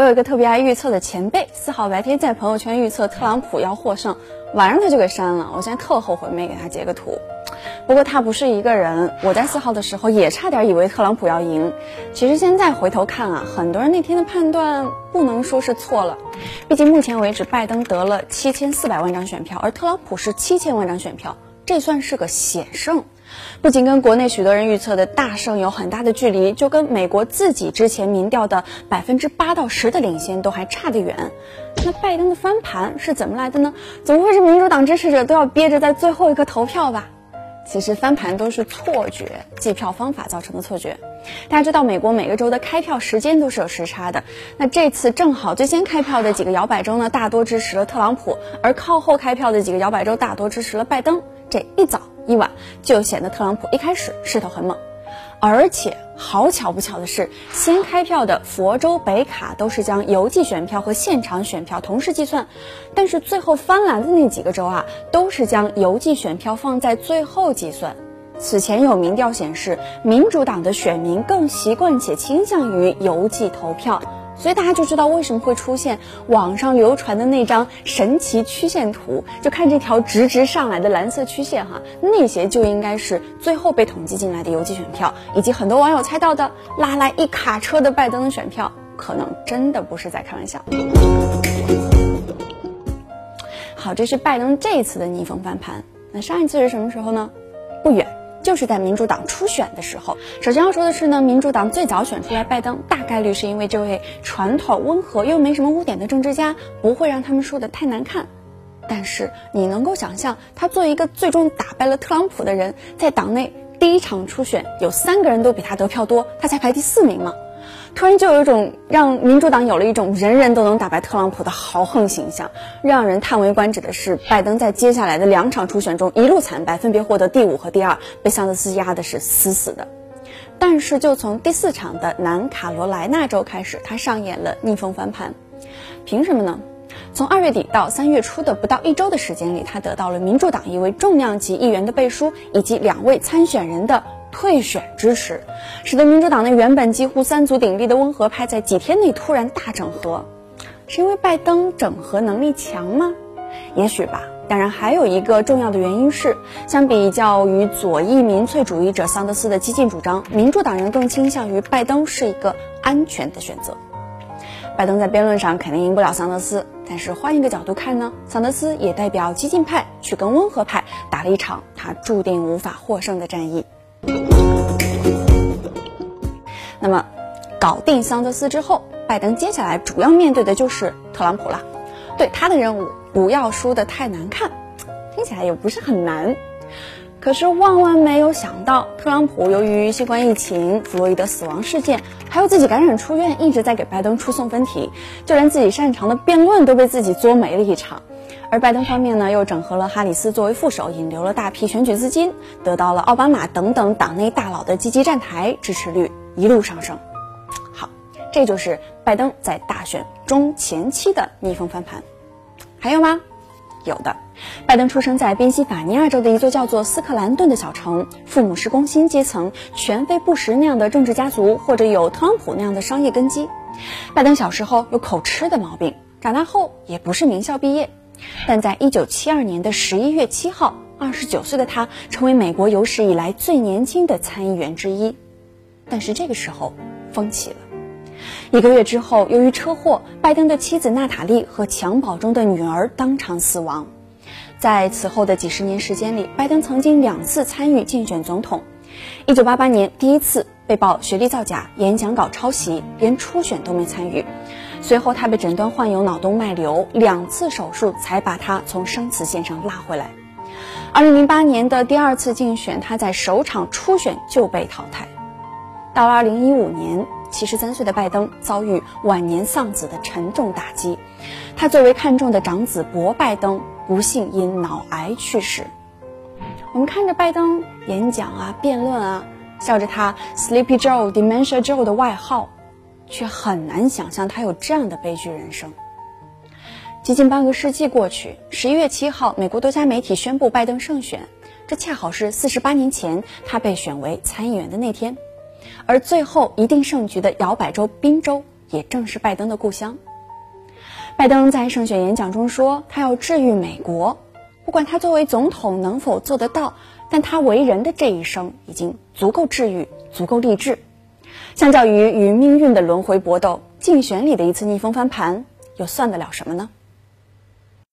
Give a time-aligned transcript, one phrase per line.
[0.00, 4.16] 我有一个特别爱预测的前辈，四号白天在朋友圈预测特朗普要获胜，
[4.54, 5.52] 晚上他就给删了。
[5.54, 7.18] 我现在特后悔没给他截个图。
[7.86, 11.70] 不过他不是一个人，我在四号的时候也差点以为特朗普要赢。
[12.14, 16.16] 其实现在回头看啊，很多人那天的判断不能说是错了。
[16.66, 21.36] 毕竟目前为止，拜登得了七千四百万张选票，而特朗普是七千万张选票，
[21.66, 23.04] 这算是个险胜。
[23.62, 31.30] 不仅跟国内许多人预测的大胜有很大的距离，就跟美国自己之前民调的百分之八到十的领先都还差得远。
[31.84, 33.74] 那拜登的翻盘是怎么来的呢？
[34.04, 37.08] 总会是民主党支持者都要憋着在最后一刻投票吧？
[37.66, 40.96] 其实翻盘都是错觉，计票方法造成的错觉。
[41.48, 44.24] 大家知道，美国每个州的开票时间都是有时差的。
[44.56, 51.22] 那这次正好最先开票的几个摇摆州呢，大多支持了特朗普，而靠后开票的几个摇摆州大多支持了拜登。
[51.50, 52.50] 这一早一晚
[52.82, 54.76] 就显得特朗普一开始势头很猛，
[55.40, 62.46] 而且好巧不巧的是，先开票的佛州、北卡都是将邮寄选票和现场选票同时计算，
[62.94, 67.96] 但是最后翻蓝的那几个州啊，都是将邮寄选票放在最后计算。
[68.38, 74.00] 此前有民调显示，民主党的选民更习惯且倾向于邮寄投票。
[74.40, 90.64] 所以大家就知道为什么会出现网上流传的那张神奇曲线图，就看这条直直上来的蓝色曲线哈，那些就应该是最后被统计进来的邮寄选票，以及很多网友猜到的拉来一卡车的拜登的选票，可能真的不是在开玩笑。
[93.76, 97.28] 好，这是拜登这一次的逆风翻盘，那上一次是什么时候呢？
[97.84, 98.19] 不远。
[98.42, 108.26] 就是在民主党初选的时候，首先要说的是呢，民主党最早选出来拜登，大概率是因为这位传统温和又没什么污点的政治家不会让他们输的太难看。
[108.88, 117.34] 但是你能够想象，他作为一个最终打败了特朗普的人，在党内第一场初选有三个人都比他得票多，他才排第四名吗？
[117.94, 122.50] 突然就有一种让民主党有了一种人人都能打败特朗普的豪横形象。
[122.82, 129.88] 让人叹为观止的是，拜登在接下来的两场初选中一路惨败，分别获得第五和第二，被桑德斯压的是死死的。
[130.58, 135.34] 但是就从第四场的南卡罗来纳州开始，他上演了逆风翻盘。
[136.04, 136.58] 凭什么呢？
[137.12, 144.04] 从二月底到三月初的不到一周的时间里，他得到了民主党一位重量级议员的背书，以及两位参选人的。
[144.30, 145.42] 退选支持，
[145.84, 150.24] 使得民主党内原本几乎三足鼎立的温和派在几天内突然大整合，
[150.86, 153.12] 是因为拜登整合能力强吗？
[153.74, 154.22] 也许吧。
[154.48, 156.36] 当然，还有一个重要的原因是，
[156.66, 163.76] 相比较于左翼民粹主义者桑德斯的激进主张，民主党人更倾向于拜登是一个安全的选择。
[164.76, 173.64] 拜登在辩论上肯定赢不了桑德斯，但是换一个角度看呢，桑德斯也代表激进派去跟温和派打了一场他注定无法获胜的战役。
[176.80, 177.04] 那么，
[177.60, 181.62] 搞定桑德斯之后，拜登接下来主要面对的就是特朗普了。
[182.16, 184.50] 对他的任务，不要输得太难看，
[185.14, 186.36] 听起来也不是很难。
[187.20, 194.90] 可是万万没有想到，特朗普由于新冠疫情、弗洛伊德死亡事件，还有自己感染出院，一直在给拜登出送分题，
[195.26, 198.00] 就连自己擅长的辩论都被自己作没了一场。
[198.50, 202.32] 而拜登方面呢，又整合了哈里斯作为副手，引流了大批选举资金，
[202.64, 206.10] 得到了奥巴马等等党内大佬的积极站台，支持率
[206.40, 206.98] 一路上升。
[207.72, 207.88] 好，
[208.32, 212.02] 这就是拜登在大选中前期的逆风翻盘。
[212.78, 213.20] 还有吗？
[213.84, 214.16] 有的。
[214.66, 223.48] 拜登出生在宾夕法尼亚州的一座叫做斯克兰顿的小城，父母是工薪阶层，全非布什那样的政治家族，或者有特朗普那样的商业根基。
[224.14, 227.90] 拜登小时候有口吃的毛病，长大后也不是名校毕业。
[228.46, 235.16] 但在一九七二年的十一月七号，二十九岁的他成为美国有史以来最年轻的参议员之一。
[235.90, 236.72] 但是这个时候，
[237.12, 237.56] 风起了。
[238.50, 243.86] 一个月之后，由于车祸，拜登的妻子娜塔莉和襁褓中的女儿当场死亡。
[244.58, 248.62] 在此后的几十年时间里，拜登曾经两次参与竞选总统。
[249.26, 254.24] 一九八八年，第一次被曝学历造假、演讲稿抄袭，连初选都没参与。
[254.82, 260.10] 随后，他被诊断患有脑动脉瘤，两次手术才把他从生死线上拉回来。
[260.92, 265.06] 二零零八年的第二次竞选，他在首场初选就被淘汰。
[265.94, 270.98] 到了二零一五年，七十三岁的拜登遭遇晚年丧子的沉重打击，
[271.56, 275.64] 他最为看重的长子博拜登不幸因脑癌去世。
[276.72, 279.24] 我们看着拜登演讲啊、辩论啊，
[279.60, 282.48] 笑着他 “Sleepy Joe”、“Dementia Joe” 的外号。
[283.12, 285.72] 却很难想象他有这样的悲剧人生。
[287.02, 291.28] 接近半个世纪过去，十一月七号，美国多家媒体宣布拜登胜选，
[291.66, 295.16] 这恰好是四十八年前他被选为参议员的那天。
[295.90, 299.98] 而最后一定胜局的摇摆州宾州，也正是拜登的故乡。
[301.16, 304.16] 拜登在胜选演讲中说，他要治愈美国。
[304.64, 306.74] 不管他作为总统能否做得到，
[307.10, 310.78] 但他为人的这一生已经足够治愈，足够励志。
[311.56, 315.44] 相较于与命运的轮回搏斗，竞选里的一次逆风翻盘，
[315.76, 316.70] 又算得了什么呢？